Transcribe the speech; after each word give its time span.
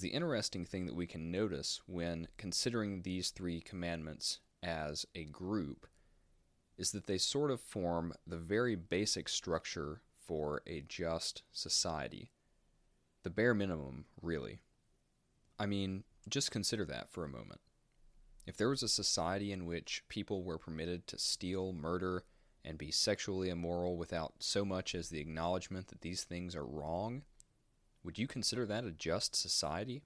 The 0.00 0.08
interesting 0.08 0.64
thing 0.64 0.86
that 0.86 0.94
we 0.96 1.06
can 1.06 1.30
notice 1.30 1.82
when 1.84 2.28
considering 2.38 3.02
these 3.02 3.28
three 3.28 3.60
commandments 3.60 4.38
as 4.62 5.04
a 5.14 5.24
group 5.24 5.86
is 6.78 6.92
that 6.92 7.06
they 7.06 7.18
sort 7.18 7.50
of 7.50 7.60
form 7.60 8.14
the 8.26 8.38
very 8.38 8.76
basic 8.76 9.28
structure 9.28 10.00
for 10.18 10.62
a 10.66 10.80
just 10.80 11.42
society. 11.52 12.30
The 13.24 13.30
bare 13.30 13.52
minimum, 13.52 14.06
really. 14.22 14.60
I 15.58 15.66
mean, 15.66 16.04
just 16.30 16.50
consider 16.50 16.86
that 16.86 17.10
for 17.10 17.22
a 17.22 17.28
moment. 17.28 17.60
If 18.46 18.56
there 18.56 18.70
was 18.70 18.82
a 18.82 18.88
society 18.88 19.52
in 19.52 19.66
which 19.66 20.04
people 20.08 20.44
were 20.44 20.56
permitted 20.56 21.06
to 21.08 21.18
steal, 21.18 21.74
murder, 21.74 22.24
and 22.64 22.78
be 22.78 22.90
sexually 22.90 23.50
immoral 23.50 23.98
without 23.98 24.32
so 24.38 24.64
much 24.64 24.94
as 24.94 25.10
the 25.10 25.20
acknowledgement 25.20 25.88
that 25.88 26.00
these 26.00 26.24
things 26.24 26.56
are 26.56 26.64
wrong, 26.64 27.24
would 28.02 28.18
you 28.18 28.26
consider 28.26 28.66
that 28.66 28.84
a 28.84 28.90
just 28.90 29.36
society? 29.36 30.02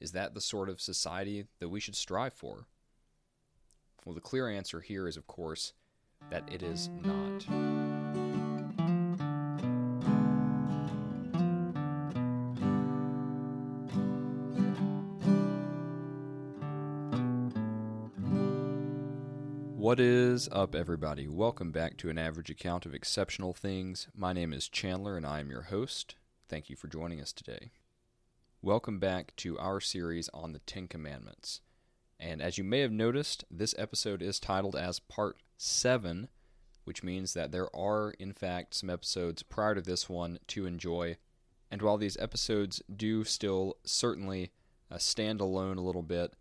Is 0.00 0.12
that 0.12 0.34
the 0.34 0.40
sort 0.40 0.68
of 0.68 0.80
society 0.80 1.46
that 1.58 1.68
we 1.68 1.80
should 1.80 1.94
strive 1.94 2.32
for? 2.32 2.66
Well, 4.04 4.14
the 4.14 4.20
clear 4.20 4.48
answer 4.48 4.80
here 4.80 5.06
is, 5.06 5.16
of 5.16 5.26
course, 5.26 5.74
that 6.30 6.42
it 6.52 6.62
is 6.62 6.88
not. 7.02 7.46
What 19.76 19.98
is 20.00 20.48
up, 20.52 20.74
everybody? 20.74 21.26
Welcome 21.26 21.72
back 21.72 21.96
to 21.98 22.10
an 22.10 22.18
average 22.18 22.50
account 22.50 22.86
of 22.86 22.94
exceptional 22.94 23.52
things. 23.52 24.08
My 24.14 24.32
name 24.32 24.52
is 24.52 24.68
Chandler, 24.68 25.16
and 25.16 25.26
I 25.26 25.40
am 25.40 25.50
your 25.50 25.62
host. 25.62 26.14
Thank 26.50 26.68
you 26.68 26.74
for 26.74 26.88
joining 26.88 27.20
us 27.20 27.32
today. 27.32 27.70
Welcome 28.60 28.98
back 28.98 29.36
to 29.36 29.56
our 29.60 29.80
series 29.80 30.28
on 30.34 30.52
the 30.52 30.58
Ten 30.58 30.88
Commandments. 30.88 31.60
And 32.18 32.42
as 32.42 32.58
you 32.58 32.64
may 32.64 32.80
have 32.80 32.90
noticed, 32.90 33.44
this 33.48 33.72
episode 33.78 34.20
is 34.20 34.40
titled 34.40 34.74
as 34.74 34.98
Part 34.98 35.36
7, 35.58 36.28
which 36.82 37.04
means 37.04 37.34
that 37.34 37.52
there 37.52 37.74
are, 37.74 38.14
in 38.18 38.32
fact, 38.32 38.74
some 38.74 38.90
episodes 38.90 39.44
prior 39.44 39.76
to 39.76 39.80
this 39.80 40.08
one 40.08 40.40
to 40.48 40.66
enjoy. 40.66 41.18
And 41.70 41.82
while 41.82 41.96
these 41.96 42.16
episodes 42.16 42.82
do 42.94 43.22
still 43.22 43.76
certainly 43.84 44.50
uh, 44.90 44.98
stand 44.98 45.40
alone 45.40 45.78
a 45.78 45.82
little 45.82 46.02
bit, 46.02 46.34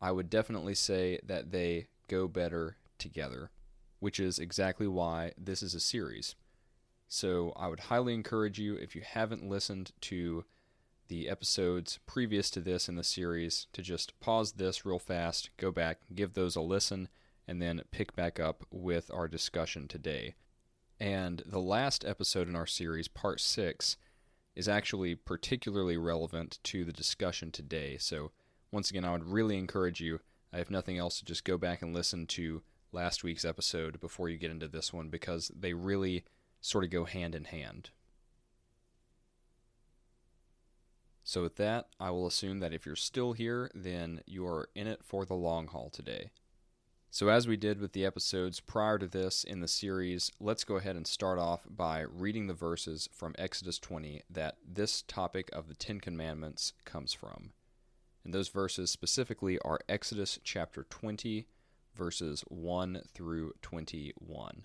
I 0.00 0.10
would 0.10 0.30
definitely 0.30 0.74
say 0.74 1.20
that 1.24 1.52
they 1.52 1.86
go 2.08 2.26
better 2.26 2.78
together, 2.98 3.52
which 4.00 4.18
is 4.18 4.40
exactly 4.40 4.88
why 4.88 5.30
this 5.38 5.62
is 5.62 5.76
a 5.76 5.80
series. 5.80 6.34
So 7.14 7.52
I 7.54 7.68
would 7.68 7.78
highly 7.78 8.12
encourage 8.12 8.58
you, 8.58 8.74
if 8.74 8.96
you 8.96 9.02
haven't 9.06 9.48
listened 9.48 9.92
to 10.00 10.44
the 11.06 11.28
episodes 11.28 12.00
previous 12.06 12.50
to 12.50 12.60
this 12.60 12.88
in 12.88 12.96
the 12.96 13.04
series, 13.04 13.68
to 13.72 13.82
just 13.82 14.18
pause 14.18 14.54
this 14.54 14.84
real 14.84 14.98
fast, 14.98 15.50
go 15.56 15.70
back, 15.70 16.00
give 16.12 16.34
those 16.34 16.56
a 16.56 16.60
listen, 16.60 17.08
and 17.46 17.62
then 17.62 17.82
pick 17.92 18.16
back 18.16 18.40
up 18.40 18.66
with 18.68 19.12
our 19.14 19.28
discussion 19.28 19.86
today. 19.86 20.34
And 20.98 21.44
the 21.46 21.60
last 21.60 22.04
episode 22.04 22.48
in 22.48 22.56
our 22.56 22.66
series, 22.66 23.06
part 23.06 23.40
six, 23.40 23.96
is 24.56 24.68
actually 24.68 25.14
particularly 25.14 25.96
relevant 25.96 26.58
to 26.64 26.84
the 26.84 26.92
discussion 26.92 27.52
today. 27.52 27.96
So, 27.96 28.32
once 28.72 28.90
again, 28.90 29.04
I 29.04 29.12
would 29.12 29.28
really 29.28 29.56
encourage 29.56 30.00
you 30.00 30.18
if 30.52 30.68
nothing 30.68 30.98
else, 30.98 31.18
to 31.18 31.24
just 31.24 31.44
go 31.44 31.58
back 31.58 31.80
and 31.80 31.94
listen 31.94 32.26
to 32.26 32.62
last 32.92 33.24
week's 33.24 33.44
episode 33.44 34.00
before 34.00 34.28
you 34.28 34.38
get 34.38 34.50
into 34.50 34.68
this 34.68 34.92
one 34.92 35.08
because 35.08 35.50
they 35.54 35.74
really 35.74 36.24
sort 36.64 36.82
of 36.82 36.90
go 36.90 37.04
hand 37.04 37.34
in 37.34 37.44
hand. 37.44 37.90
So, 41.22 41.42
with 41.42 41.56
that, 41.56 41.88
I 42.00 42.10
will 42.10 42.26
assume 42.26 42.60
that 42.60 42.72
if 42.72 42.86
you're 42.86 42.96
still 42.96 43.34
here, 43.34 43.70
then 43.74 44.20
you 44.26 44.46
are 44.46 44.70
in 44.74 44.86
it 44.86 45.02
for 45.02 45.24
the 45.24 45.34
long 45.34 45.66
haul 45.66 45.90
today. 45.90 46.30
So, 47.10 47.28
as 47.28 47.46
we 47.46 47.56
did 47.56 47.80
with 47.80 47.92
the 47.92 48.06
episodes 48.06 48.60
prior 48.60 48.98
to 48.98 49.06
this 49.06 49.44
in 49.44 49.60
the 49.60 49.68
series, 49.68 50.32
let's 50.40 50.64
go 50.64 50.76
ahead 50.76 50.96
and 50.96 51.06
start 51.06 51.38
off 51.38 51.66
by 51.68 52.00
reading 52.00 52.46
the 52.46 52.54
verses 52.54 53.08
from 53.12 53.34
Exodus 53.38 53.78
20 53.78 54.22
that 54.30 54.56
this 54.66 55.02
topic 55.02 55.50
of 55.52 55.68
the 55.68 55.74
Ten 55.74 56.00
Commandments 56.00 56.72
comes 56.86 57.12
from. 57.12 57.52
And 58.24 58.32
those 58.32 58.48
verses 58.48 58.90
specifically 58.90 59.58
are 59.60 59.80
Exodus 59.86 60.38
chapter 60.42 60.84
20, 60.88 61.46
verses 61.94 62.42
1 62.48 63.02
through 63.14 63.52
21. 63.60 64.64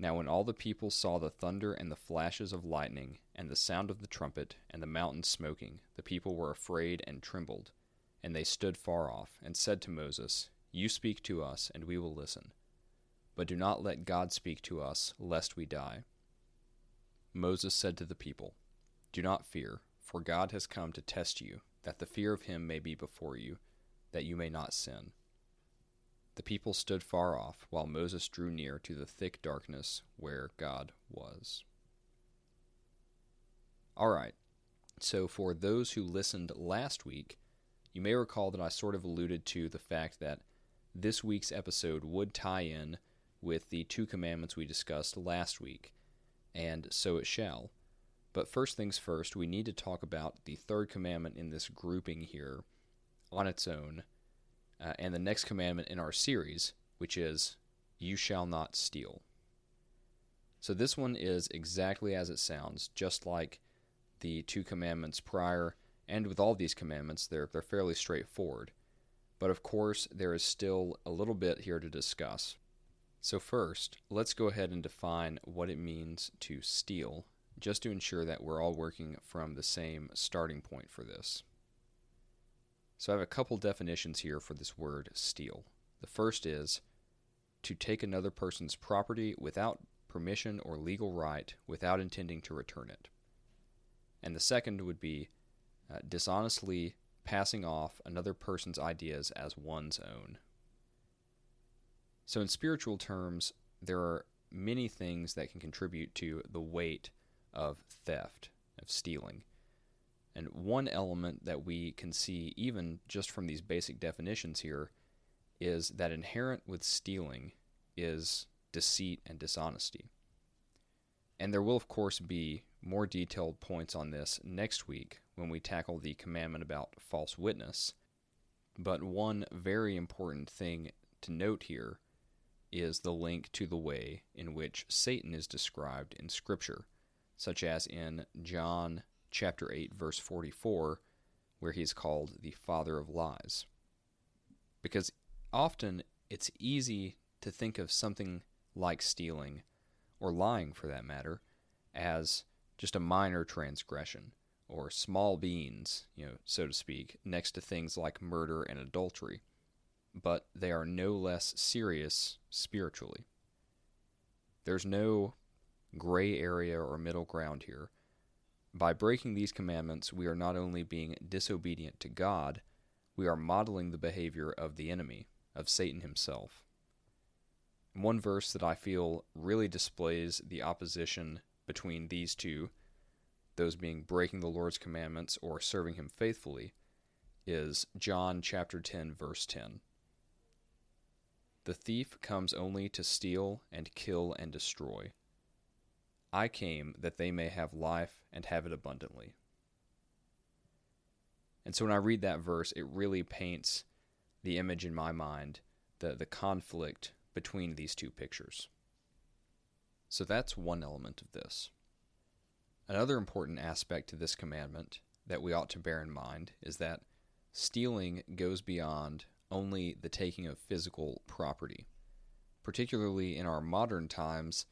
Now, 0.00 0.14
when 0.16 0.28
all 0.28 0.44
the 0.44 0.54
people 0.54 0.90
saw 0.90 1.18
the 1.18 1.28
thunder 1.28 1.74
and 1.74 1.92
the 1.92 1.96
flashes 1.96 2.54
of 2.54 2.64
lightning, 2.64 3.18
and 3.36 3.50
the 3.50 3.54
sound 3.54 3.90
of 3.90 4.00
the 4.00 4.06
trumpet, 4.06 4.56
and 4.70 4.82
the 4.82 4.86
mountain 4.86 5.24
smoking, 5.24 5.80
the 5.96 6.02
people 6.02 6.34
were 6.34 6.50
afraid 6.50 7.04
and 7.06 7.22
trembled. 7.22 7.72
And 8.24 8.34
they 8.34 8.42
stood 8.42 8.78
far 8.78 9.10
off, 9.10 9.32
and 9.44 9.54
said 9.54 9.82
to 9.82 9.90
Moses, 9.90 10.48
You 10.72 10.88
speak 10.88 11.22
to 11.24 11.42
us, 11.42 11.70
and 11.74 11.84
we 11.84 11.98
will 11.98 12.14
listen. 12.14 12.52
But 13.36 13.46
do 13.46 13.56
not 13.56 13.82
let 13.82 14.06
God 14.06 14.32
speak 14.32 14.62
to 14.62 14.80
us, 14.80 15.12
lest 15.18 15.58
we 15.58 15.66
die. 15.66 16.04
Moses 17.34 17.74
said 17.74 17.98
to 17.98 18.06
the 18.06 18.14
people, 18.14 18.54
Do 19.12 19.20
not 19.20 19.44
fear, 19.44 19.82
for 20.00 20.22
God 20.22 20.52
has 20.52 20.66
come 20.66 20.92
to 20.92 21.02
test 21.02 21.42
you, 21.42 21.60
that 21.82 21.98
the 21.98 22.06
fear 22.06 22.32
of 22.32 22.42
him 22.42 22.66
may 22.66 22.78
be 22.78 22.94
before 22.94 23.36
you, 23.36 23.58
that 24.12 24.24
you 24.24 24.34
may 24.34 24.48
not 24.48 24.72
sin. 24.72 25.12
The 26.40 26.44
people 26.44 26.72
stood 26.72 27.02
far 27.02 27.38
off, 27.38 27.66
while 27.68 27.86
Moses 27.86 28.26
drew 28.26 28.50
near 28.50 28.78
to 28.78 28.94
the 28.94 29.04
thick 29.04 29.42
darkness 29.42 30.00
where 30.16 30.52
God 30.56 30.92
was. 31.10 31.64
All 33.94 34.08
right, 34.08 34.32
so 34.98 35.28
for 35.28 35.52
those 35.52 35.92
who 35.92 36.02
listened 36.02 36.50
last 36.56 37.04
week 37.04 37.38
you 37.92 38.00
may 38.00 38.14
recall 38.14 38.50
that 38.52 38.60
I 38.62 38.70
sort 38.70 38.94
of 38.94 39.04
alluded 39.04 39.44
to 39.44 39.68
the 39.68 39.78
fact 39.78 40.18
that 40.20 40.38
this 40.94 41.22
week's 41.22 41.52
episode 41.52 42.04
would 42.04 42.32
tie 42.32 42.62
in 42.62 42.96
with 43.42 43.68
the 43.68 43.84
two 43.84 44.06
commandments 44.06 44.56
we 44.56 44.64
discussed 44.64 45.18
last 45.18 45.60
week, 45.60 45.92
and 46.54 46.88
so 46.90 47.18
it 47.18 47.26
shall. 47.26 47.70
But 48.32 48.48
first 48.48 48.78
things 48.78 48.96
first, 48.96 49.36
we 49.36 49.46
need 49.46 49.66
to 49.66 49.74
talk 49.74 50.02
about 50.02 50.46
the 50.46 50.56
third 50.56 50.88
commandment 50.88 51.36
in 51.36 51.50
this 51.50 51.68
grouping 51.68 52.22
here 52.22 52.64
on 53.30 53.46
its 53.46 53.68
own, 53.68 54.04
uh, 54.82 54.94
and 54.98 55.14
the 55.14 55.18
next 55.18 55.44
commandment 55.44 55.88
in 55.88 55.98
our 55.98 56.12
series, 56.12 56.72
which 56.98 57.16
is, 57.16 57.56
You 57.98 58.16
shall 58.16 58.46
not 58.46 58.76
steal. 58.76 59.22
So 60.60 60.74
this 60.74 60.96
one 60.96 61.16
is 61.16 61.48
exactly 61.52 62.14
as 62.14 62.28
it 62.28 62.38
sounds, 62.38 62.88
just 62.88 63.26
like 63.26 63.60
the 64.20 64.42
two 64.42 64.62
commandments 64.62 65.20
prior, 65.20 65.74
and 66.08 66.26
with 66.26 66.38
all 66.38 66.54
these 66.54 66.74
commandments, 66.74 67.26
they're, 67.26 67.48
they're 67.50 67.62
fairly 67.62 67.94
straightforward. 67.94 68.72
But 69.38 69.50
of 69.50 69.62
course, 69.62 70.06
there 70.12 70.34
is 70.34 70.42
still 70.42 70.98
a 71.06 71.10
little 71.10 71.34
bit 71.34 71.60
here 71.60 71.80
to 71.80 71.88
discuss. 71.88 72.56
So, 73.22 73.38
first, 73.38 73.98
let's 74.10 74.34
go 74.34 74.48
ahead 74.48 74.70
and 74.70 74.82
define 74.82 75.38
what 75.44 75.70
it 75.70 75.78
means 75.78 76.30
to 76.40 76.60
steal, 76.62 77.26
just 77.58 77.82
to 77.82 77.90
ensure 77.90 78.24
that 78.24 78.42
we're 78.42 78.62
all 78.62 78.74
working 78.74 79.16
from 79.22 79.54
the 79.54 79.62
same 79.62 80.10
starting 80.14 80.60
point 80.60 80.90
for 80.90 81.04
this. 81.04 81.42
So, 83.00 83.14
I 83.14 83.14
have 83.14 83.22
a 83.22 83.26
couple 83.26 83.56
definitions 83.56 84.18
here 84.18 84.40
for 84.40 84.52
this 84.52 84.76
word 84.76 85.08
steal. 85.14 85.64
The 86.02 86.06
first 86.06 86.44
is 86.44 86.82
to 87.62 87.74
take 87.74 88.02
another 88.02 88.30
person's 88.30 88.76
property 88.76 89.34
without 89.38 89.78
permission 90.06 90.60
or 90.66 90.76
legal 90.76 91.14
right 91.14 91.54
without 91.66 91.98
intending 91.98 92.42
to 92.42 92.52
return 92.52 92.90
it. 92.90 93.08
And 94.22 94.36
the 94.36 94.40
second 94.40 94.82
would 94.82 95.00
be 95.00 95.30
uh, 95.90 96.00
dishonestly 96.06 96.94
passing 97.24 97.64
off 97.64 98.02
another 98.04 98.34
person's 98.34 98.78
ideas 98.78 99.30
as 99.30 99.56
one's 99.56 99.98
own. 99.98 100.36
So, 102.26 102.42
in 102.42 102.48
spiritual 102.48 102.98
terms, 102.98 103.54
there 103.80 104.00
are 104.00 104.26
many 104.50 104.88
things 104.88 105.32
that 105.32 105.50
can 105.50 105.58
contribute 105.58 106.14
to 106.16 106.42
the 106.46 106.60
weight 106.60 107.08
of 107.54 107.78
theft, 108.04 108.50
of 108.78 108.90
stealing. 108.90 109.44
And 110.34 110.48
one 110.52 110.88
element 110.88 111.44
that 111.44 111.64
we 111.64 111.92
can 111.92 112.12
see, 112.12 112.52
even 112.56 113.00
just 113.08 113.30
from 113.30 113.46
these 113.46 113.60
basic 113.60 113.98
definitions 113.98 114.60
here, 114.60 114.90
is 115.60 115.90
that 115.90 116.12
inherent 116.12 116.62
with 116.66 116.84
stealing 116.84 117.52
is 117.96 118.46
deceit 118.72 119.20
and 119.26 119.38
dishonesty. 119.38 120.10
And 121.38 121.52
there 121.52 121.62
will, 121.62 121.76
of 121.76 121.88
course, 121.88 122.20
be 122.20 122.62
more 122.82 123.06
detailed 123.06 123.60
points 123.60 123.94
on 123.94 124.10
this 124.10 124.40
next 124.44 124.86
week 124.86 125.20
when 125.34 125.48
we 125.48 125.60
tackle 125.60 125.98
the 125.98 126.14
commandment 126.14 126.62
about 126.62 126.94
false 126.98 127.36
witness. 127.36 127.94
But 128.78 129.02
one 129.02 129.44
very 129.52 129.96
important 129.96 130.48
thing 130.48 130.90
to 131.22 131.32
note 131.32 131.64
here 131.64 131.98
is 132.72 133.00
the 133.00 133.12
link 133.12 133.50
to 133.52 133.66
the 133.66 133.76
way 133.76 134.22
in 134.34 134.54
which 134.54 134.86
Satan 134.88 135.34
is 135.34 135.46
described 135.46 136.14
in 136.18 136.28
Scripture, 136.28 136.84
such 137.36 137.64
as 137.64 137.86
in 137.86 138.26
John 138.42 139.02
chapter 139.30 139.72
8 139.72 139.94
verse 139.94 140.18
44 140.18 141.00
where 141.58 141.72
he 141.72 141.82
is 141.82 141.92
called 141.92 142.32
the 142.40 142.52
father 142.52 142.98
of 142.98 143.08
lies. 143.08 143.66
Because 144.82 145.12
often 145.52 146.02
it's 146.30 146.50
easy 146.58 147.16
to 147.42 147.50
think 147.50 147.78
of 147.78 147.92
something 147.92 148.42
like 148.74 149.02
stealing 149.02 149.62
or 150.18 150.32
lying 150.32 150.72
for 150.72 150.86
that 150.86 151.04
matter 151.04 151.42
as 151.94 152.44
just 152.78 152.96
a 152.96 153.00
minor 153.00 153.44
transgression, 153.44 154.32
or 154.66 154.88
small 154.88 155.36
beans, 155.36 156.06
you 156.16 156.24
know, 156.24 156.38
so 156.46 156.66
to 156.66 156.72
speak, 156.72 157.18
next 157.24 157.52
to 157.52 157.60
things 157.60 157.98
like 157.98 158.22
murder 158.22 158.62
and 158.62 158.78
adultery. 158.78 159.42
But 160.14 160.46
they 160.54 160.72
are 160.72 160.86
no 160.86 161.12
less 161.12 161.52
serious 161.56 162.38
spiritually. 162.48 163.26
There's 164.64 164.86
no 164.86 165.34
gray 165.98 166.38
area 166.38 166.80
or 166.80 166.96
middle 166.96 167.24
ground 167.24 167.64
here. 167.64 167.90
By 168.72 168.92
breaking 168.92 169.34
these 169.34 169.52
commandments, 169.52 170.12
we 170.12 170.26
are 170.26 170.36
not 170.36 170.56
only 170.56 170.82
being 170.82 171.16
disobedient 171.26 171.98
to 172.00 172.08
God, 172.08 172.62
we 173.16 173.26
are 173.26 173.36
modeling 173.36 173.90
the 173.90 173.98
behavior 173.98 174.52
of 174.52 174.76
the 174.76 174.90
enemy, 174.90 175.26
of 175.54 175.68
Satan 175.68 176.00
himself. 176.00 176.62
One 177.92 178.20
verse 178.20 178.52
that 178.52 178.62
I 178.62 178.74
feel 178.74 179.24
really 179.34 179.66
displays 179.66 180.40
the 180.46 180.62
opposition 180.62 181.40
between 181.66 182.08
these 182.08 182.34
two, 182.34 182.70
those 183.56 183.74
being 183.74 184.02
breaking 184.02 184.40
the 184.40 184.48
Lord's 184.48 184.78
commandments 184.78 185.38
or 185.42 185.60
serving 185.60 185.94
him 185.94 186.08
faithfully, 186.08 186.72
is 187.46 187.86
John 187.98 188.40
chapter 188.40 188.80
10 188.80 189.14
verse 189.14 189.44
10. 189.46 189.80
The 191.64 191.74
thief 191.74 192.20
comes 192.20 192.54
only 192.54 192.88
to 192.90 193.04
steal 193.04 193.62
and 193.72 193.94
kill 193.94 194.34
and 194.38 194.52
destroy. 194.52 195.12
I 196.32 196.48
came 196.48 196.94
that 196.98 197.16
they 197.16 197.30
may 197.30 197.48
have 197.48 197.74
life 197.74 198.22
and 198.32 198.46
have 198.46 198.66
it 198.66 198.72
abundantly. 198.72 199.34
And 201.64 201.74
so 201.74 201.84
when 201.84 201.92
I 201.92 201.96
read 201.96 202.22
that 202.22 202.40
verse, 202.40 202.72
it 202.72 202.86
really 202.86 203.22
paints 203.22 203.84
the 204.42 204.58
image 204.58 204.84
in 204.84 204.94
my 204.94 205.12
mind, 205.12 205.60
the, 205.98 206.14
the 206.14 206.26
conflict 206.26 207.12
between 207.34 207.74
these 207.74 207.94
two 207.94 208.10
pictures. 208.10 208.68
So 210.08 210.24
that's 210.24 210.56
one 210.56 210.82
element 210.82 211.22
of 211.22 211.32
this. 211.32 211.70
Another 212.88 213.16
important 213.16 213.60
aspect 213.60 214.08
to 214.10 214.16
this 214.16 214.34
commandment 214.34 215.00
that 215.26 215.42
we 215.42 215.52
ought 215.52 215.70
to 215.70 215.78
bear 215.78 216.02
in 216.02 216.10
mind 216.10 216.52
is 216.62 216.78
that 216.78 217.02
stealing 217.52 218.22
goes 218.34 218.62
beyond 218.62 219.26
only 219.50 219.96
the 220.00 220.08
taking 220.08 220.46
of 220.46 220.58
physical 220.58 221.22
property. 221.26 221.86
Particularly 222.64 223.36
in 223.36 223.46
our 223.46 223.60
modern 223.60 224.08
times, 224.08 224.66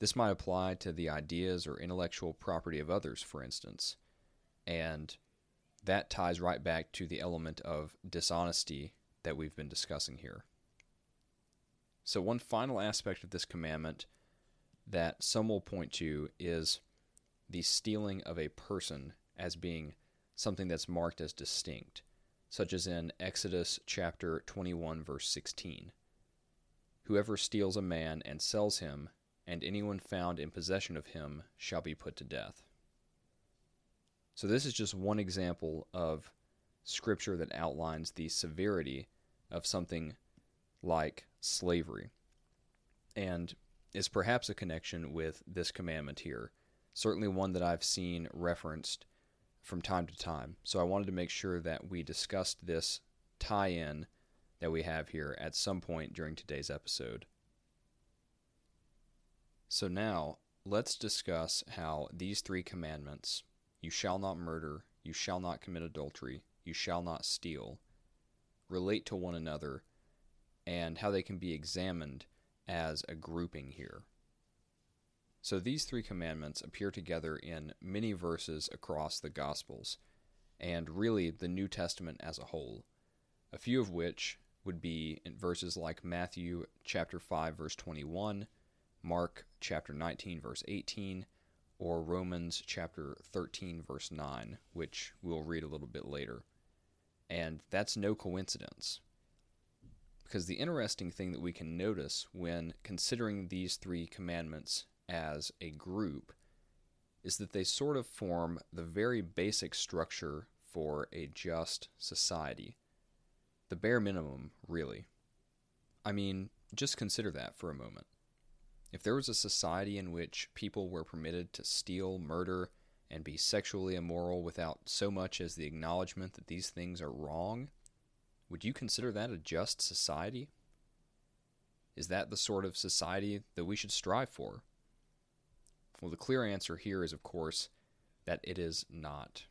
this 0.00 0.16
might 0.16 0.30
apply 0.30 0.74
to 0.74 0.92
the 0.92 1.08
ideas 1.10 1.66
or 1.66 1.78
intellectual 1.78 2.32
property 2.32 2.80
of 2.80 2.90
others, 2.90 3.22
for 3.22 3.42
instance. 3.42 3.96
And 4.66 5.14
that 5.84 6.10
ties 6.10 6.40
right 6.40 6.62
back 6.62 6.90
to 6.92 7.06
the 7.06 7.20
element 7.20 7.60
of 7.60 7.96
dishonesty 8.08 8.94
that 9.22 9.36
we've 9.36 9.54
been 9.54 9.68
discussing 9.68 10.18
here. 10.18 10.44
So, 12.02 12.20
one 12.20 12.38
final 12.38 12.80
aspect 12.80 13.22
of 13.22 13.30
this 13.30 13.44
commandment 13.44 14.06
that 14.86 15.22
some 15.22 15.48
will 15.48 15.60
point 15.60 15.92
to 15.92 16.30
is 16.38 16.80
the 17.48 17.62
stealing 17.62 18.22
of 18.22 18.38
a 18.38 18.48
person 18.48 19.12
as 19.36 19.54
being 19.54 19.94
something 20.34 20.68
that's 20.68 20.88
marked 20.88 21.20
as 21.20 21.32
distinct, 21.32 22.02
such 22.48 22.72
as 22.72 22.86
in 22.86 23.12
Exodus 23.20 23.78
chapter 23.86 24.42
21, 24.46 25.04
verse 25.04 25.28
16. 25.28 25.92
Whoever 27.04 27.36
steals 27.36 27.76
a 27.76 27.82
man 27.82 28.22
and 28.24 28.40
sells 28.40 28.78
him, 28.78 29.10
and 29.46 29.64
anyone 29.64 29.98
found 29.98 30.38
in 30.38 30.50
possession 30.50 30.96
of 30.96 31.08
him, 31.08 31.42
shall 31.56 31.80
be 31.80 31.94
put 31.94 32.16
to 32.16 32.24
death. 32.24 32.62
So, 34.34 34.46
this 34.46 34.64
is 34.64 34.72
just 34.72 34.94
one 34.94 35.18
example 35.18 35.86
of 35.92 36.30
scripture 36.84 37.36
that 37.36 37.54
outlines 37.54 38.12
the 38.12 38.28
severity 38.28 39.08
of 39.50 39.66
something 39.66 40.14
like 40.82 41.26
slavery. 41.40 42.10
And 43.16 43.54
is 43.92 44.08
perhaps 44.08 44.48
a 44.48 44.54
connection 44.54 45.12
with 45.12 45.42
this 45.46 45.70
commandment 45.70 46.20
here. 46.20 46.52
Certainly 46.94 47.28
one 47.28 47.52
that 47.52 47.62
I've 47.62 47.84
seen 47.84 48.28
referenced 48.32 49.06
from 49.62 49.82
time 49.82 50.06
to 50.06 50.16
time. 50.16 50.56
So 50.64 50.80
I 50.80 50.84
wanted 50.84 51.06
to 51.06 51.12
make 51.12 51.30
sure 51.30 51.60
that 51.60 51.90
we 51.90 52.02
discussed 52.02 52.64
this 52.64 53.00
tie 53.38 53.68
in 53.68 54.06
that 54.60 54.70
we 54.70 54.82
have 54.82 55.08
here 55.08 55.36
at 55.40 55.54
some 55.54 55.80
point 55.80 56.12
during 56.12 56.36
today's 56.36 56.70
episode. 56.70 57.26
So 59.72 59.86
now, 59.86 60.38
let's 60.64 60.96
discuss 60.96 61.62
how 61.76 62.08
these 62.12 62.40
three 62.40 62.64
commandments 62.64 63.44
you 63.80 63.88
shall 63.88 64.18
not 64.18 64.36
murder, 64.36 64.84
you 65.04 65.12
shall 65.12 65.38
not 65.38 65.60
commit 65.60 65.84
adultery, 65.84 66.42
you 66.64 66.74
shall 66.74 67.02
not 67.02 67.24
steal 67.24 67.78
relate 68.68 69.06
to 69.06 69.14
one 69.14 69.36
another 69.36 69.84
and 70.66 70.98
how 70.98 71.12
they 71.12 71.22
can 71.22 71.38
be 71.38 71.52
examined 71.52 72.26
as 72.66 73.04
a 73.08 73.14
grouping 73.14 73.70
here. 73.70 74.02
So 75.40 75.60
these 75.60 75.84
three 75.84 76.02
commandments 76.02 76.60
appear 76.60 76.90
together 76.90 77.36
in 77.36 77.72
many 77.80 78.12
verses 78.12 78.68
across 78.72 79.20
the 79.20 79.30
Gospels, 79.30 79.98
and 80.58 80.90
really 80.90 81.30
the 81.30 81.48
New 81.48 81.68
Testament 81.68 82.20
as 82.20 82.40
a 82.40 82.46
whole, 82.46 82.84
a 83.52 83.58
few 83.58 83.80
of 83.80 83.90
which 83.90 84.40
would 84.64 84.80
be 84.80 85.20
in 85.24 85.36
verses 85.36 85.76
like 85.76 86.04
Matthew 86.04 86.66
chapter 86.82 87.20
5 87.20 87.56
verse 87.56 87.76
21, 87.76 88.48
Mark 89.02 89.46
chapter 89.60 89.92
19 89.92 90.40
verse 90.40 90.62
18, 90.68 91.26
or 91.78 92.02
Romans 92.02 92.62
chapter 92.66 93.16
13 93.32 93.82
verse 93.86 94.10
9, 94.10 94.58
which 94.72 95.12
we'll 95.22 95.42
read 95.42 95.62
a 95.62 95.68
little 95.68 95.86
bit 95.86 96.06
later. 96.06 96.42
And 97.28 97.60
that's 97.70 97.96
no 97.96 98.14
coincidence. 98.14 99.00
Because 100.24 100.46
the 100.46 100.54
interesting 100.54 101.10
thing 101.10 101.32
that 101.32 101.40
we 101.40 101.52
can 101.52 101.76
notice 101.76 102.26
when 102.32 102.74
considering 102.82 103.48
these 103.48 103.76
three 103.76 104.06
commandments 104.06 104.86
as 105.08 105.50
a 105.60 105.70
group 105.70 106.32
is 107.22 107.36
that 107.38 107.52
they 107.52 107.64
sort 107.64 107.96
of 107.96 108.06
form 108.06 108.60
the 108.72 108.82
very 108.82 109.20
basic 109.20 109.74
structure 109.74 110.46
for 110.72 111.08
a 111.12 111.26
just 111.34 111.88
society. 111.98 112.76
The 113.68 113.76
bare 113.76 114.00
minimum, 114.00 114.52
really. 114.66 115.06
I 116.04 116.12
mean, 116.12 116.50
just 116.74 116.96
consider 116.96 117.30
that 117.32 117.56
for 117.56 117.70
a 117.70 117.74
moment. 117.74 118.06
If 118.92 119.02
there 119.02 119.14
was 119.14 119.28
a 119.28 119.34
society 119.34 119.98
in 119.98 120.12
which 120.12 120.48
people 120.54 120.88
were 120.88 121.04
permitted 121.04 121.52
to 121.52 121.64
steal, 121.64 122.18
murder, 122.18 122.70
and 123.10 123.24
be 123.24 123.36
sexually 123.36 123.94
immoral 123.94 124.42
without 124.42 124.80
so 124.84 125.10
much 125.10 125.40
as 125.40 125.54
the 125.54 125.66
acknowledgement 125.66 126.34
that 126.34 126.46
these 126.46 126.70
things 126.70 127.00
are 127.00 127.10
wrong, 127.10 127.68
would 128.48 128.64
you 128.64 128.72
consider 128.72 129.12
that 129.12 129.30
a 129.30 129.36
just 129.36 129.80
society? 129.80 130.48
Is 131.96 132.08
that 132.08 132.30
the 132.30 132.36
sort 132.36 132.64
of 132.64 132.76
society 132.76 133.42
that 133.54 133.64
we 133.64 133.76
should 133.76 133.92
strive 133.92 134.30
for? 134.30 134.62
Well, 136.00 136.10
the 136.10 136.16
clear 136.16 136.44
answer 136.44 136.76
here 136.76 137.04
is, 137.04 137.12
of 137.12 137.22
course, 137.22 137.68
that 138.26 138.40
it 138.42 138.58
is 138.58 138.86
not. 138.90 139.44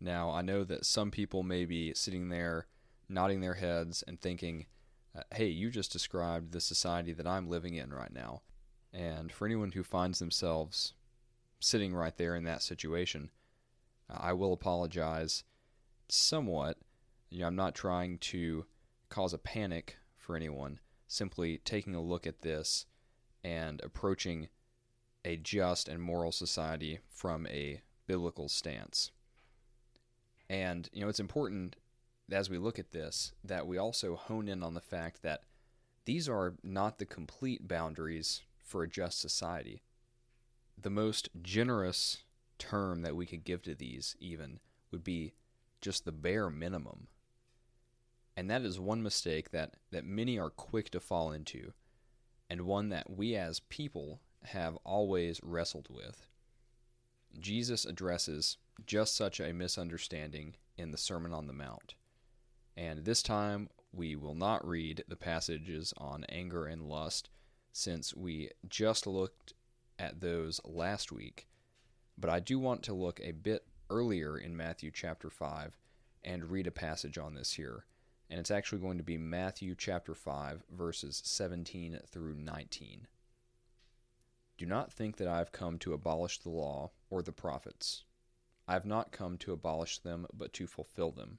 Now, 0.00 0.30
I 0.30 0.42
know 0.42 0.64
that 0.64 0.86
some 0.86 1.10
people 1.10 1.42
may 1.42 1.64
be 1.64 1.94
sitting 1.94 2.28
there 2.28 2.66
nodding 3.08 3.40
their 3.40 3.54
heads 3.54 4.02
and 4.02 4.20
thinking, 4.20 4.66
uh, 5.16 5.22
hey, 5.34 5.46
you 5.46 5.70
just 5.70 5.92
described 5.92 6.52
the 6.52 6.60
society 6.60 7.12
that 7.12 7.26
I'm 7.26 7.48
living 7.48 7.74
in 7.74 7.92
right 7.92 8.12
now. 8.12 8.42
And 8.92 9.32
for 9.32 9.46
anyone 9.46 9.72
who 9.72 9.82
finds 9.82 10.18
themselves 10.18 10.94
sitting 11.60 11.94
right 11.94 12.16
there 12.16 12.34
in 12.34 12.44
that 12.44 12.62
situation, 12.62 13.30
uh, 14.10 14.18
I 14.20 14.32
will 14.32 14.52
apologize 14.52 15.44
somewhat. 16.08 16.78
You 17.30 17.40
know, 17.40 17.46
I'm 17.46 17.56
not 17.56 17.74
trying 17.74 18.18
to 18.18 18.66
cause 19.08 19.32
a 19.32 19.38
panic 19.38 19.96
for 20.16 20.36
anyone, 20.36 20.80
simply 21.06 21.58
taking 21.58 21.94
a 21.94 22.02
look 22.02 22.26
at 22.26 22.42
this 22.42 22.86
and 23.44 23.80
approaching 23.82 24.48
a 25.24 25.36
just 25.36 25.88
and 25.88 26.02
moral 26.02 26.32
society 26.32 27.00
from 27.08 27.46
a 27.46 27.80
biblical 28.06 28.48
stance. 28.48 29.10
And, 30.50 30.88
you 30.92 31.02
know, 31.02 31.08
it's 31.08 31.20
important 31.20 31.76
as 32.30 32.48
we 32.48 32.58
look 32.58 32.78
at 32.78 32.92
this 32.92 33.32
that 33.44 33.66
we 33.66 33.78
also 33.78 34.16
hone 34.16 34.48
in 34.48 34.62
on 34.62 34.74
the 34.74 34.80
fact 34.80 35.22
that 35.22 35.42
these 36.04 36.28
are 36.28 36.54
not 36.62 36.98
the 36.98 37.06
complete 37.06 37.68
boundaries 37.68 38.42
for 38.64 38.82
a 38.82 38.88
just 38.88 39.20
society. 39.20 39.82
The 40.80 40.90
most 40.90 41.28
generous 41.40 42.24
term 42.58 43.02
that 43.02 43.16
we 43.16 43.26
could 43.26 43.44
give 43.44 43.62
to 43.62 43.74
these, 43.74 44.16
even, 44.18 44.60
would 44.90 45.04
be 45.04 45.34
just 45.80 46.04
the 46.04 46.12
bare 46.12 46.50
minimum. 46.50 47.08
And 48.36 48.50
that 48.50 48.62
is 48.62 48.80
one 48.80 49.02
mistake 49.02 49.50
that, 49.50 49.74
that 49.90 50.04
many 50.04 50.38
are 50.38 50.50
quick 50.50 50.90
to 50.90 51.00
fall 51.00 51.32
into, 51.32 51.72
and 52.48 52.62
one 52.62 52.88
that 52.88 53.10
we 53.10 53.36
as 53.36 53.60
people 53.60 54.20
have 54.44 54.76
always 54.84 55.40
wrestled 55.42 55.88
with. 55.90 56.26
Jesus 57.38 57.84
addresses 57.84 58.56
just 58.86 59.14
such 59.16 59.40
a 59.40 59.52
misunderstanding 59.52 60.54
in 60.76 60.90
the 60.90 60.98
Sermon 60.98 61.32
on 61.32 61.46
the 61.46 61.52
Mount. 61.52 61.94
And 62.76 63.04
this 63.04 63.22
time 63.22 63.68
we 63.92 64.16
will 64.16 64.34
not 64.34 64.66
read 64.66 65.04
the 65.06 65.16
passages 65.16 65.92
on 65.98 66.24
anger 66.28 66.66
and 66.66 66.88
lust, 66.88 67.28
since 67.72 68.14
we 68.14 68.50
just 68.68 69.06
looked 69.06 69.52
at 69.98 70.20
those 70.20 70.60
last 70.64 71.12
week. 71.12 71.46
But 72.18 72.30
I 72.30 72.40
do 72.40 72.58
want 72.58 72.82
to 72.84 72.94
look 72.94 73.20
a 73.20 73.32
bit 73.32 73.66
earlier 73.90 74.38
in 74.38 74.56
Matthew 74.56 74.90
chapter 74.90 75.28
5 75.28 75.78
and 76.24 76.50
read 76.50 76.66
a 76.66 76.70
passage 76.70 77.18
on 77.18 77.34
this 77.34 77.52
here. 77.54 77.84
And 78.30 78.40
it's 78.40 78.50
actually 78.50 78.80
going 78.80 78.96
to 78.96 79.04
be 79.04 79.18
Matthew 79.18 79.74
chapter 79.76 80.14
5, 80.14 80.64
verses 80.70 81.20
17 81.24 81.98
through 82.06 82.36
19. 82.36 83.06
Do 84.56 84.66
not 84.66 84.92
think 84.92 85.16
that 85.16 85.28
I 85.28 85.38
have 85.38 85.52
come 85.52 85.78
to 85.80 85.92
abolish 85.92 86.38
the 86.38 86.50
law 86.50 86.92
or 87.10 87.22
the 87.22 87.32
prophets. 87.32 88.04
I 88.66 88.72
have 88.72 88.86
not 88.86 89.12
come 89.12 89.36
to 89.38 89.52
abolish 89.52 89.98
them, 89.98 90.26
but 90.32 90.52
to 90.54 90.66
fulfill 90.66 91.10
them. 91.10 91.38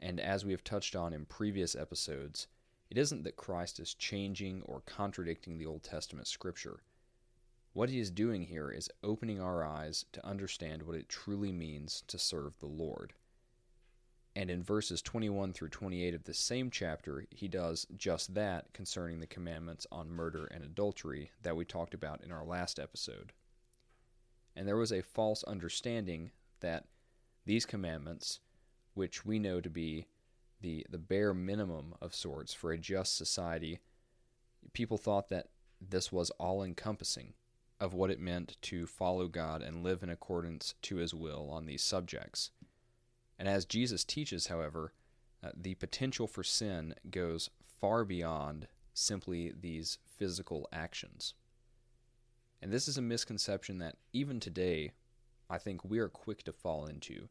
and 0.00 0.20
as 0.20 0.44
we 0.44 0.52
have 0.52 0.64
touched 0.64 0.96
on 0.96 1.12
in 1.12 1.24
previous 1.24 1.74
episodes, 1.74 2.46
it 2.90 2.98
isn't 2.98 3.24
that 3.24 3.36
Christ 3.36 3.80
is 3.80 3.94
changing 3.94 4.62
or 4.62 4.82
contradicting 4.86 5.58
the 5.58 5.66
Old 5.66 5.82
Testament 5.82 6.26
scripture. 6.26 6.80
What 7.72 7.90
he 7.90 7.98
is 7.98 8.10
doing 8.10 8.44
here 8.44 8.70
is 8.70 8.90
opening 9.02 9.40
our 9.40 9.64
eyes 9.64 10.04
to 10.12 10.24
understand 10.24 10.82
what 10.82 10.96
it 10.96 11.08
truly 11.08 11.50
means 11.50 12.04
to 12.06 12.18
serve 12.18 12.58
the 12.58 12.66
Lord. 12.66 13.14
And 14.36 14.50
in 14.50 14.62
verses 14.62 15.00
21 15.00 15.52
through 15.52 15.68
28 15.68 16.14
of 16.14 16.24
the 16.24 16.34
same 16.34 16.70
chapter, 16.70 17.24
he 17.30 17.48
does 17.48 17.86
just 17.96 18.34
that 18.34 18.72
concerning 18.72 19.20
the 19.20 19.26
commandments 19.26 19.86
on 19.92 20.10
murder 20.10 20.46
and 20.46 20.64
adultery 20.64 21.30
that 21.42 21.56
we 21.56 21.64
talked 21.64 21.94
about 21.94 22.22
in 22.22 22.32
our 22.32 22.44
last 22.44 22.78
episode. 22.78 23.32
And 24.56 24.66
there 24.66 24.76
was 24.76 24.92
a 24.92 25.02
false 25.02 25.44
understanding 25.44 26.30
that 26.60 26.86
these 27.44 27.66
commandments, 27.66 28.40
which 28.94 29.24
we 29.24 29.38
know 29.38 29.60
to 29.60 29.70
be 29.70 30.06
the, 30.60 30.86
the 30.88 30.98
bare 30.98 31.34
minimum 31.34 31.94
of 32.00 32.14
sorts 32.14 32.54
for 32.54 32.72
a 32.72 32.78
just 32.78 33.16
society, 33.16 33.80
people 34.72 34.96
thought 34.96 35.28
that 35.28 35.48
this 35.80 36.10
was 36.10 36.30
all 36.30 36.62
encompassing 36.62 37.34
of 37.80 37.92
what 37.92 38.10
it 38.10 38.20
meant 38.20 38.56
to 38.62 38.86
follow 38.86 39.28
God 39.28 39.62
and 39.62 39.82
live 39.82 40.02
in 40.02 40.08
accordance 40.08 40.74
to 40.82 40.96
his 40.96 41.12
will 41.12 41.50
on 41.50 41.66
these 41.66 41.82
subjects. 41.82 42.50
And 43.38 43.48
as 43.48 43.64
Jesus 43.64 44.04
teaches, 44.04 44.46
however, 44.46 44.92
uh, 45.42 45.50
the 45.54 45.74
potential 45.74 46.26
for 46.26 46.42
sin 46.42 46.94
goes 47.10 47.50
far 47.80 48.04
beyond 48.04 48.68
simply 48.94 49.52
these 49.60 49.98
physical 50.06 50.68
actions. 50.72 51.34
And 52.62 52.72
this 52.72 52.88
is 52.88 52.96
a 52.96 53.02
misconception 53.02 53.78
that 53.78 53.96
even 54.12 54.40
today, 54.40 54.92
I 55.50 55.58
think 55.58 55.84
we 55.84 55.98
are 55.98 56.08
quick 56.08 56.44
to 56.44 56.52
fall 56.52 56.86
into. 56.86 57.28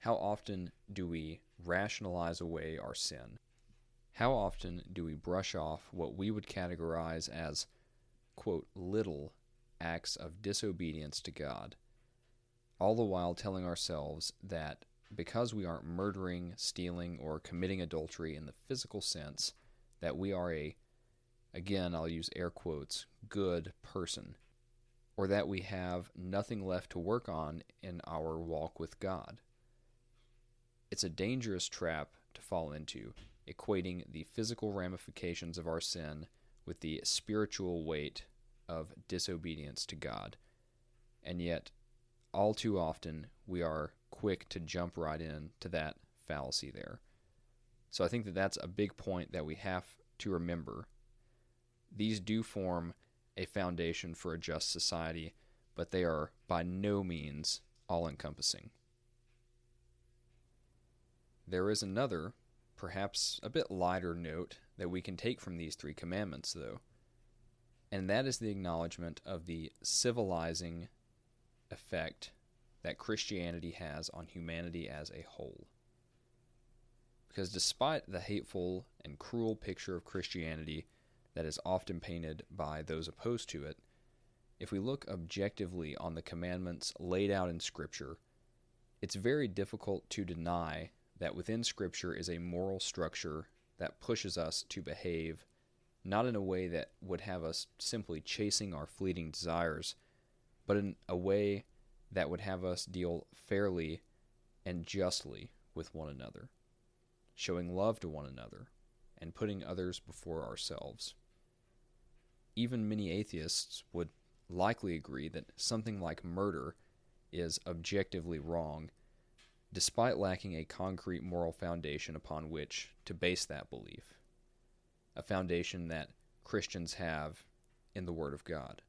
How 0.00 0.14
often 0.14 0.70
do 0.92 1.06
we 1.06 1.40
rationalize 1.64 2.40
away 2.40 2.78
our 2.78 2.94
sin? 2.94 3.38
How 4.14 4.32
often 4.32 4.82
do 4.92 5.04
we 5.04 5.14
brush 5.14 5.54
off 5.54 5.88
what 5.90 6.14
we 6.14 6.30
would 6.30 6.46
categorize 6.46 7.28
as, 7.28 7.66
quote, 8.36 8.66
little 8.74 9.32
acts 9.80 10.14
of 10.16 10.42
disobedience 10.42 11.20
to 11.20 11.30
God, 11.30 11.76
all 12.78 12.94
the 12.94 13.02
while 13.02 13.34
telling 13.34 13.64
ourselves 13.66 14.32
that 14.42 14.84
because 15.14 15.54
we 15.54 15.64
aren't 15.64 15.84
murdering, 15.84 16.54
stealing, 16.56 17.18
or 17.20 17.40
committing 17.40 17.80
adultery 17.80 18.36
in 18.36 18.46
the 18.46 18.54
physical 18.68 19.00
sense, 19.00 19.52
that 20.00 20.16
we 20.16 20.32
are 20.32 20.52
a, 20.52 20.76
again, 21.52 21.94
I'll 21.94 22.08
use 22.08 22.30
air 22.34 22.50
quotes, 22.50 23.06
good 23.28 23.72
person, 23.82 24.36
or 25.16 25.26
that 25.28 25.48
we 25.48 25.60
have 25.60 26.10
nothing 26.16 26.64
left 26.66 26.90
to 26.90 26.98
work 26.98 27.28
on 27.28 27.62
in 27.82 28.00
our 28.06 28.38
walk 28.38 28.80
with 28.80 28.98
God. 28.98 29.38
It's 30.94 31.02
a 31.02 31.08
dangerous 31.08 31.68
trap 31.68 32.10
to 32.34 32.40
fall 32.40 32.70
into, 32.70 33.14
equating 33.48 34.04
the 34.12 34.22
physical 34.22 34.72
ramifications 34.72 35.58
of 35.58 35.66
our 35.66 35.80
sin 35.80 36.28
with 36.66 36.78
the 36.82 37.00
spiritual 37.02 37.84
weight 37.84 38.26
of 38.68 38.94
disobedience 39.08 39.86
to 39.86 39.96
God. 39.96 40.36
And 41.24 41.42
yet, 41.42 41.72
all 42.32 42.54
too 42.54 42.78
often, 42.78 43.26
we 43.44 43.60
are 43.60 43.94
quick 44.12 44.48
to 44.50 44.60
jump 44.60 44.96
right 44.96 45.20
in 45.20 45.50
to 45.58 45.68
that 45.70 45.96
fallacy 46.28 46.70
there. 46.70 47.00
So 47.90 48.04
I 48.04 48.08
think 48.08 48.24
that 48.26 48.36
that's 48.36 48.58
a 48.62 48.68
big 48.68 48.96
point 48.96 49.32
that 49.32 49.44
we 49.44 49.56
have 49.56 49.96
to 50.18 50.30
remember. 50.30 50.86
These 51.90 52.20
do 52.20 52.44
form 52.44 52.94
a 53.36 53.46
foundation 53.46 54.14
for 54.14 54.32
a 54.32 54.38
just 54.38 54.70
society, 54.70 55.34
but 55.74 55.90
they 55.90 56.04
are 56.04 56.30
by 56.46 56.62
no 56.62 57.02
means 57.02 57.62
all 57.88 58.06
encompassing. 58.06 58.70
There 61.46 61.70
is 61.70 61.82
another, 61.82 62.32
perhaps 62.76 63.38
a 63.42 63.50
bit 63.50 63.70
lighter 63.70 64.14
note 64.14 64.58
that 64.78 64.90
we 64.90 65.02
can 65.02 65.16
take 65.16 65.40
from 65.40 65.56
these 65.56 65.74
three 65.74 65.94
commandments, 65.94 66.52
though, 66.52 66.80
and 67.92 68.08
that 68.08 68.26
is 68.26 68.38
the 68.38 68.50
acknowledgement 68.50 69.20
of 69.24 69.46
the 69.46 69.70
civilizing 69.82 70.88
effect 71.70 72.32
that 72.82 72.98
Christianity 72.98 73.72
has 73.72 74.10
on 74.10 74.26
humanity 74.26 74.88
as 74.88 75.10
a 75.10 75.24
whole. 75.28 75.66
Because 77.28 77.50
despite 77.50 78.10
the 78.10 78.20
hateful 78.20 78.86
and 79.04 79.18
cruel 79.18 79.56
picture 79.56 79.96
of 79.96 80.04
Christianity 80.04 80.86
that 81.34 81.44
is 81.44 81.58
often 81.64 82.00
painted 82.00 82.44
by 82.50 82.82
those 82.82 83.08
opposed 83.08 83.48
to 83.50 83.64
it, 83.64 83.78
if 84.60 84.70
we 84.70 84.78
look 84.78 85.04
objectively 85.08 85.96
on 85.96 86.14
the 86.14 86.22
commandments 86.22 86.92
laid 86.98 87.30
out 87.30 87.50
in 87.50 87.58
Scripture, 87.60 88.18
it's 89.02 89.14
very 89.14 89.48
difficult 89.48 90.08
to 90.10 90.24
deny 90.24 90.90
that 91.24 91.34
within 91.34 91.64
Scripture 91.64 92.12
is 92.12 92.28
a 92.28 92.36
moral 92.36 92.78
structure 92.78 93.48
that 93.78 93.98
pushes 93.98 94.36
us 94.36 94.62
to 94.68 94.82
behave 94.82 95.46
not 96.04 96.26
in 96.26 96.36
a 96.36 96.42
way 96.42 96.68
that 96.68 96.90
would 97.00 97.22
have 97.22 97.42
us 97.42 97.66
simply 97.78 98.20
chasing 98.20 98.74
our 98.74 98.84
fleeting 98.84 99.30
desires, 99.30 99.94
but 100.66 100.76
in 100.76 100.96
a 101.08 101.16
way 101.16 101.64
that 102.12 102.28
would 102.28 102.42
have 102.42 102.62
us 102.62 102.84
deal 102.84 103.26
fairly 103.34 104.02
and 104.66 104.84
justly 104.84 105.50
with 105.74 105.94
one 105.94 106.10
another, 106.10 106.50
showing 107.34 107.74
love 107.74 107.98
to 107.98 108.06
one 108.06 108.26
another, 108.26 108.66
and 109.16 109.34
putting 109.34 109.64
others 109.64 109.98
before 109.98 110.44
ourselves. 110.44 111.14
Even 112.54 112.86
many 112.86 113.10
atheists 113.10 113.82
would 113.94 114.10
likely 114.50 114.94
agree 114.94 115.30
that 115.30 115.46
something 115.56 116.02
like 116.02 116.22
murder 116.22 116.76
is 117.32 117.58
objectively 117.66 118.38
wrong, 118.38 118.90
despite 119.74 120.16
lacking 120.16 120.54
a 120.54 120.64
concrete 120.64 121.22
moral 121.22 121.52
foundation 121.52 122.14
upon 122.14 122.48
which 122.48 122.92
to 123.04 123.12
base 123.12 123.44
that 123.44 123.68
belief 123.68 124.14
a 125.16 125.22
foundation 125.22 125.88
that 125.88 126.10
Christians 126.42 126.94
have 126.94 127.44
in 127.94 128.04
the 128.04 128.12
Word 128.12 128.34
of 128.34 128.44
God. 128.44 128.82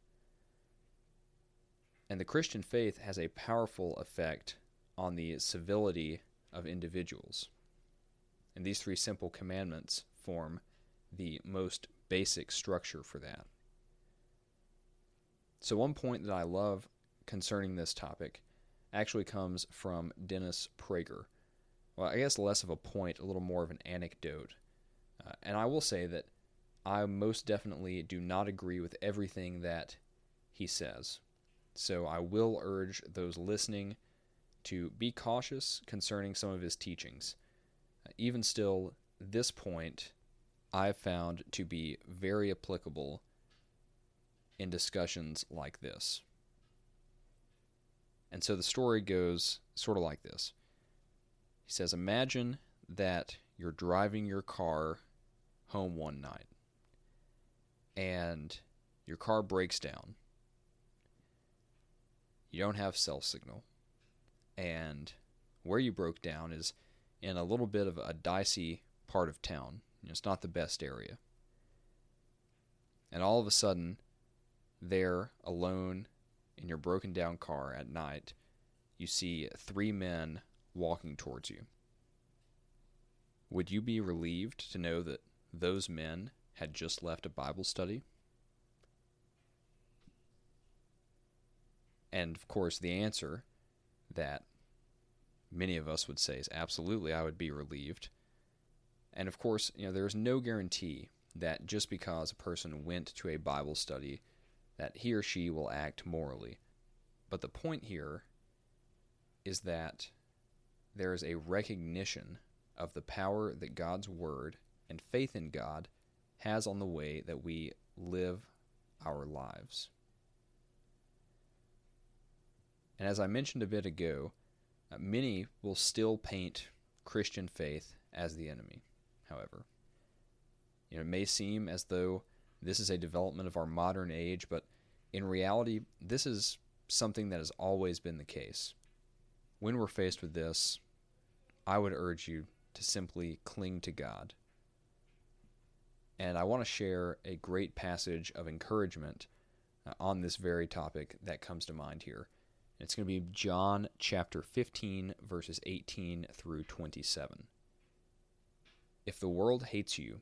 And 2.10 2.20
the 2.20 2.26
Christian 2.26 2.64
faith 2.64 2.98
has 2.98 3.20
a 3.20 3.28
powerful 3.30 3.96
effect 3.98 4.56
on 4.98 5.16
the 5.16 5.38
civility 5.40 6.22
of 6.52 6.66
individuals. 6.66 7.50
And 8.56 8.66
these 8.66 8.80
three 8.80 8.96
simple 8.96 9.30
commandments 9.30 10.06
form 10.14 10.62
the 11.16 11.40
most 11.44 11.88
basic 12.10 12.52
structure 12.52 13.04
for 13.04 13.20
that. 13.20 13.46
So, 15.60 15.78
one 15.78 15.94
point 15.94 16.26
that 16.26 16.34
I 16.34 16.44
love 16.44 16.88
concerning 17.26 17.76
this 17.76 17.94
topic 17.94 18.42
actually 18.96 19.26
comes 19.26 19.68
from 19.70 20.12
Dennis 20.26 20.70
Prager. 20.78 21.26
Well, 21.96 22.10
I 22.10 22.18
guess 22.18 22.40
less 22.40 22.64
of 22.64 22.70
a 22.70 22.76
point, 22.76 23.20
a 23.20 23.26
little 23.26 23.42
more 23.42 23.64
of 23.64 23.72
an 23.72 23.80
anecdote 23.86 24.54
uh, 25.26 25.32
and 25.44 25.58
I 25.58 25.66
will 25.66 25.82
say 25.82 26.06
that 26.06 26.26
I 26.86 27.06
most 27.06 27.46
definitely 27.46 28.04
do 28.04 28.20
not 28.20 28.48
agree 28.48 28.80
with 28.80 28.96
everything 29.02 29.62
that 29.62 29.98
he 30.52 30.68
says. 30.68 31.20
So 31.74 32.06
I 32.06 32.20
will 32.20 32.60
urge 32.62 33.02
those 33.12 33.38
listening 33.38 33.96
to 34.66 34.92
be 34.92 35.12
cautious 35.12 35.82
concerning 35.86 36.36
some 36.36 36.50
of 36.50 36.62
his 36.62 36.76
teachings. 36.76 37.36
Uh, 38.08 38.12
even 38.18 38.44
still, 38.44 38.94
this 39.20 39.52
point 39.52 40.12
I've 40.74 40.98
found 40.98 41.44
to 41.52 41.66
be 41.66 41.98
very 42.08 42.52
applicable 42.52 43.22
in 44.60 44.70
discussions 44.70 45.46
like 45.50 45.82
this. 45.82 46.22
And 48.36 48.44
so 48.44 48.58
the 48.58 48.64
story 48.64 49.00
goes 49.00 49.62
sort 49.76 49.96
of 49.96 50.04
like 50.04 50.22
this. 50.22 50.52
He 51.66 51.72
says, 51.72 51.94
Imagine 51.94 52.58
that 52.90 53.38
you're 53.58 53.72
driving 53.72 54.26
your 54.26 54.42
car 54.42 55.00
home 55.68 55.96
one 55.96 56.20
night 56.20 56.48
and 57.96 58.60
your 59.06 59.16
car 59.16 59.42
breaks 59.42 59.80
down. 59.80 60.16
You 62.52 62.62
don't 62.62 62.76
have 62.76 62.98
cell 62.98 63.22
signal. 63.22 63.64
And 64.58 65.14
where 65.64 65.80
you 65.80 65.94
broke 65.94 66.22
down 66.22 66.52
is 66.52 66.74
in 67.22 67.38
a 67.38 67.44
little 67.46 67.68
bit 67.68 67.88
of 67.88 67.98
a 67.98 68.12
dicey 68.12 68.84
part 69.08 69.30
of 69.30 69.42
town. 69.42 69.80
It's 70.04 70.26
not 70.26 70.42
the 70.42 70.50
best 70.50 70.84
area. 70.84 71.20
And 73.14 73.24
all 73.24 73.40
of 73.40 73.48
a 73.48 73.52
sudden, 73.52 73.96
there, 74.82 75.32
alone 75.46 76.08
in 76.58 76.68
your 76.68 76.78
broken 76.78 77.14
down 77.14 77.38
car 77.38 77.74
at 77.74 77.90
night, 77.90 78.34
you 78.98 79.08
see 79.08 79.50
three 79.58 79.92
men 79.92 80.42
walking 80.74 81.16
towards 81.16 81.50
you. 81.50 81.66
Would 83.50 83.72
you 83.72 83.82
be 83.82 84.00
relieved 84.00 84.72
to 84.72 84.78
know 84.78 85.02
that 85.04 85.22
those 85.54 85.88
men 85.88 86.32
had 86.56 86.74
just 86.74 87.04
left 87.04 87.26
a 87.26 87.30
Bible 87.30 87.64
study? 87.64 88.04
And 92.12 92.36
of 92.36 92.48
course, 92.48 92.80
the 92.80 92.92
answer 92.92 93.44
that 94.14 94.44
many 95.52 95.78
of 95.78 95.88
us 95.88 96.08
would 96.08 96.20
say 96.20 96.38
is 96.38 96.50
absolutely, 96.52 97.14
I 97.14 97.24
would 97.24 97.38
be 97.38 97.52
relieved. 97.52 98.10
And 99.14 99.28
of 99.28 99.38
course, 99.38 99.72
you 99.76 99.86
know, 99.86 99.92
there's 99.92 100.16
no 100.16 100.40
guarantee 100.40 101.10
that 101.36 101.66
just 101.66 101.90
because 101.90 102.32
a 102.32 102.36
person 102.36 102.86
went 102.86 103.14
to 103.16 103.30
a 103.30 103.38
Bible 103.38 103.76
study, 103.76 104.22
that 104.78 104.98
he 104.98 105.14
or 105.14 105.24
she 105.24 105.50
will 105.50 105.72
act 105.72 106.06
morally. 106.06 106.58
But 107.30 107.42
the 107.42 107.50
point 107.50 107.86
here 107.86 108.24
is 109.44 109.62
that 109.62 110.10
there 110.96 111.14
is 111.14 111.24
a 111.24 111.36
recognition 111.36 112.40
of 112.78 112.94
the 112.94 113.02
power 113.02 113.54
that 113.54 113.76
God's 113.76 114.10
Word 114.10 114.58
and 114.90 115.02
faith 115.02 115.36
in 115.36 115.50
God 115.50 115.88
has 116.40 116.68
on 116.68 116.80
the 116.80 116.86
way 116.86 117.22
that 117.22 117.44
we 117.44 117.72
live 117.98 118.48
our 119.06 119.26
lives. 119.26 119.90
And 123.00 123.08
as 123.08 123.20
I 123.20 123.28
mentioned 123.28 123.64
a 123.64 123.68
bit 123.68 123.86
ago, 123.86 124.32
uh, 124.92 124.98
many 125.00 125.48
will 125.62 125.76
still 125.76 126.18
paint 126.18 126.68
Christian 127.04 127.48
faith 127.48 127.94
as 128.14 128.36
the 128.36 128.50
enemy, 128.50 128.84
however. 129.30 129.66
You 130.90 130.98
know, 130.98 131.02
it 131.02 131.08
may 131.08 131.26
seem 131.26 131.68
as 131.68 131.86
though 131.86 132.24
this 132.66 132.80
is 132.80 132.90
a 132.90 132.98
development 132.98 133.48
of 133.48 133.58
our 133.58 133.66
modern 133.66 134.12
age, 134.12 134.50
but 134.50 134.66
in 135.14 135.24
reality, 135.24 135.82
this 136.02 136.26
is 136.26 136.58
something 136.88 137.30
that 137.30 137.38
has 137.38 137.52
always 137.52 138.00
been 138.00 138.18
the 138.18 138.24
case. 138.24 138.74
When 139.60 139.78
we're 139.78 139.88
faced 139.88 140.22
with 140.22 140.34
this, 140.34 140.80
I 141.68 141.78
would 141.78 141.94
urge 141.94 142.28
you 142.28 142.46
to 142.74 142.84
simply 142.84 143.40
cling 143.44 143.82
to 143.82 143.92
God. 143.92 144.34
And 146.18 146.38
I 146.38 146.44
want 146.44 146.62
to 146.62 146.70
share 146.70 147.18
a 147.24 147.36
great 147.36 147.76
passage 147.76 148.32
of 148.36 148.48
encouragement 148.48 149.28
uh, 149.86 149.94
on 150.00 150.22
this 150.22 150.38
very 150.38 150.68
topic 150.68 151.18
that 151.24 151.42
comes 151.42 151.66
to 151.66 151.74
mind 151.74 152.04
here. 152.04 152.30
It's 152.80 152.96
going 152.96 153.06
to 153.06 153.22
be 153.22 153.26
John 153.32 153.88
chapter 154.00 154.42
15, 154.42 155.16
verses 155.22 155.60
18 155.64 156.28
through 156.34 156.64
27. 156.64 157.44
If 159.06 159.20
the 159.20 159.30
world 159.30 159.66
hates 159.66 159.98
you, 159.98 160.22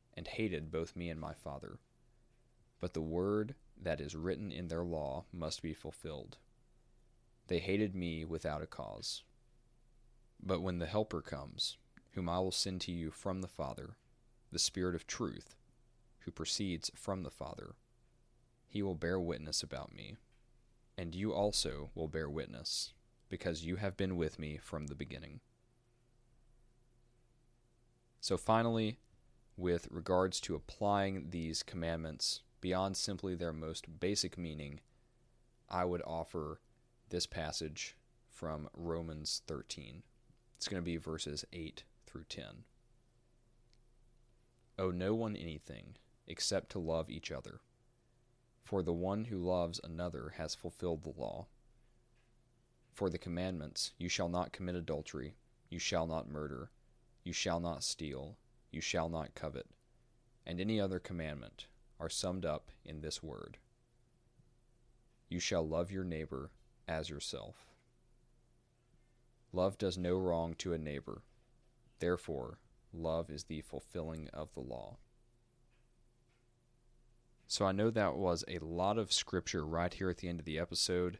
and 0.15 0.27
hated 0.27 0.71
both 0.71 0.95
me 0.95 1.09
and 1.09 1.19
my 1.19 1.33
Father. 1.33 1.79
But 2.79 2.93
the 2.93 3.01
word 3.01 3.55
that 3.81 4.01
is 4.01 4.15
written 4.15 4.51
in 4.51 4.67
their 4.67 4.83
law 4.83 5.25
must 5.31 5.61
be 5.61 5.73
fulfilled. 5.73 6.37
They 7.47 7.59
hated 7.59 7.95
me 7.95 8.25
without 8.25 8.61
a 8.61 8.67
cause. 8.67 9.23
But 10.41 10.61
when 10.61 10.79
the 10.79 10.85
Helper 10.85 11.21
comes, 11.21 11.77
whom 12.13 12.27
I 12.29 12.39
will 12.39 12.51
send 12.51 12.81
to 12.81 12.91
you 12.91 13.11
from 13.11 13.41
the 13.41 13.47
Father, 13.47 13.97
the 14.51 14.59
Spirit 14.59 14.95
of 14.95 15.07
truth, 15.07 15.55
who 16.19 16.31
proceeds 16.31 16.91
from 16.95 17.23
the 17.23 17.29
Father, 17.29 17.75
he 18.67 18.81
will 18.81 18.95
bear 18.95 19.19
witness 19.19 19.63
about 19.63 19.93
me. 19.93 20.15
And 20.97 21.15
you 21.15 21.33
also 21.33 21.89
will 21.95 22.07
bear 22.07 22.29
witness, 22.29 22.93
because 23.29 23.65
you 23.65 23.77
have 23.77 23.97
been 23.97 24.17
with 24.17 24.37
me 24.39 24.59
from 24.61 24.87
the 24.87 24.95
beginning. 24.95 25.39
So, 28.19 28.37
finally, 28.37 28.99
with 29.57 29.87
regards 29.91 30.39
to 30.41 30.55
applying 30.55 31.29
these 31.29 31.63
commandments 31.63 32.41
beyond 32.61 32.95
simply 32.95 33.35
their 33.35 33.53
most 33.53 33.99
basic 33.99 34.37
meaning, 34.37 34.79
I 35.69 35.85
would 35.85 36.01
offer 36.05 36.59
this 37.09 37.25
passage 37.25 37.97
from 38.29 38.69
Romans 38.73 39.41
13. 39.47 40.03
It's 40.57 40.67
going 40.67 40.81
to 40.81 40.85
be 40.85 40.97
verses 40.97 41.45
8 41.51 41.83
through 42.05 42.25
10. 42.29 42.63
Owe 44.79 44.91
no 44.91 45.13
one 45.13 45.35
anything 45.35 45.95
except 46.27 46.71
to 46.71 46.79
love 46.79 47.09
each 47.09 47.31
other. 47.31 47.61
For 48.63 48.81
the 48.81 48.93
one 48.93 49.25
who 49.25 49.37
loves 49.37 49.79
another 49.83 50.33
has 50.37 50.55
fulfilled 50.55 51.03
the 51.03 51.19
law. 51.19 51.47
For 52.93 53.09
the 53.09 53.17
commandments, 53.17 53.91
you 53.97 54.09
shall 54.09 54.29
not 54.29 54.53
commit 54.53 54.75
adultery, 54.75 55.35
you 55.69 55.79
shall 55.79 56.07
not 56.07 56.29
murder, 56.29 56.71
you 57.23 57.33
shall 57.33 57.59
not 57.59 57.83
steal, 57.83 58.37
you 58.71 58.81
shall 58.81 59.09
not 59.09 59.35
covet, 59.35 59.67
and 60.45 60.59
any 60.59 60.79
other 60.79 60.99
commandment 60.99 61.67
are 61.99 62.09
summed 62.09 62.45
up 62.45 62.71
in 62.83 63.01
this 63.01 63.21
word 63.21 63.57
You 65.29 65.39
shall 65.39 65.67
love 65.67 65.91
your 65.91 66.03
neighbor 66.03 66.51
as 66.87 67.09
yourself. 67.09 67.67
Love 69.53 69.77
does 69.77 69.97
no 69.97 70.17
wrong 70.17 70.55
to 70.55 70.73
a 70.73 70.77
neighbor. 70.77 71.23
Therefore, 71.99 72.59
love 72.93 73.29
is 73.29 73.43
the 73.43 73.61
fulfilling 73.61 74.29
of 74.33 74.53
the 74.53 74.61
law. 74.61 74.97
So 77.47 77.65
I 77.65 77.73
know 77.73 77.89
that 77.89 78.15
was 78.15 78.45
a 78.47 78.59
lot 78.59 78.97
of 78.97 79.11
scripture 79.11 79.65
right 79.65 79.93
here 79.93 80.09
at 80.09 80.17
the 80.17 80.29
end 80.29 80.39
of 80.39 80.45
the 80.45 80.57
episode, 80.57 81.19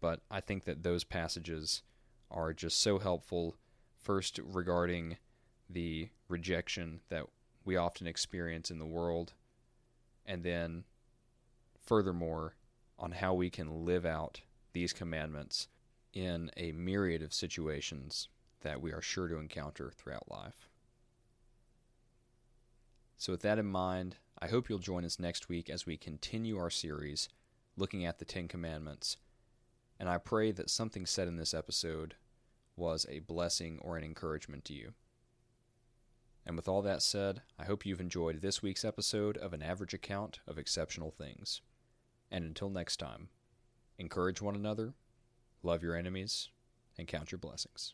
but 0.00 0.20
I 0.30 0.40
think 0.40 0.64
that 0.64 0.82
those 0.82 1.04
passages 1.04 1.82
are 2.30 2.54
just 2.54 2.80
so 2.80 2.98
helpful. 2.98 3.56
First, 4.02 4.40
regarding 4.42 5.18
the 5.68 6.08
rejection 6.28 7.00
that 7.08 7.26
we 7.64 7.76
often 7.76 8.06
experience 8.06 8.70
in 8.70 8.78
the 8.78 8.86
world, 8.86 9.34
and 10.24 10.42
then 10.42 10.84
furthermore, 11.80 12.54
on 12.98 13.12
how 13.12 13.34
we 13.34 13.50
can 13.50 13.84
live 13.84 14.04
out 14.04 14.40
these 14.72 14.92
commandments 14.92 15.68
in 16.12 16.50
a 16.56 16.72
myriad 16.72 17.22
of 17.22 17.32
situations 17.32 18.28
that 18.62 18.80
we 18.80 18.92
are 18.92 19.00
sure 19.00 19.28
to 19.28 19.36
encounter 19.36 19.90
throughout 19.94 20.30
life. 20.30 20.68
So, 23.16 23.32
with 23.32 23.42
that 23.42 23.58
in 23.58 23.66
mind, 23.66 24.16
I 24.40 24.48
hope 24.48 24.68
you'll 24.68 24.78
join 24.78 25.04
us 25.04 25.18
next 25.18 25.48
week 25.48 25.68
as 25.68 25.86
we 25.86 25.96
continue 25.96 26.58
our 26.58 26.70
series 26.70 27.28
looking 27.76 28.04
at 28.04 28.18
the 28.18 28.24
Ten 28.24 28.48
Commandments. 28.48 29.16
And 29.98 30.08
I 30.08 30.18
pray 30.18 30.52
that 30.52 30.70
something 30.70 31.06
said 31.06 31.26
in 31.26 31.36
this 31.36 31.54
episode 31.54 32.14
was 32.76 33.06
a 33.08 33.18
blessing 33.20 33.78
or 33.82 33.96
an 33.96 34.04
encouragement 34.04 34.64
to 34.66 34.74
you. 34.74 34.92
And 36.48 36.56
with 36.56 36.66
all 36.66 36.80
that 36.80 37.02
said, 37.02 37.42
I 37.58 37.66
hope 37.66 37.84
you've 37.84 38.00
enjoyed 38.00 38.40
this 38.40 38.62
week's 38.62 38.82
episode 38.82 39.36
of 39.36 39.52
An 39.52 39.62
Average 39.62 39.92
Account 39.92 40.40
of 40.48 40.56
Exceptional 40.56 41.10
Things. 41.10 41.60
And 42.30 42.42
until 42.42 42.70
next 42.70 42.96
time, 42.96 43.28
encourage 43.98 44.40
one 44.40 44.54
another, 44.54 44.94
love 45.62 45.82
your 45.82 45.94
enemies, 45.94 46.48
and 46.96 47.06
count 47.06 47.32
your 47.32 47.38
blessings. 47.38 47.92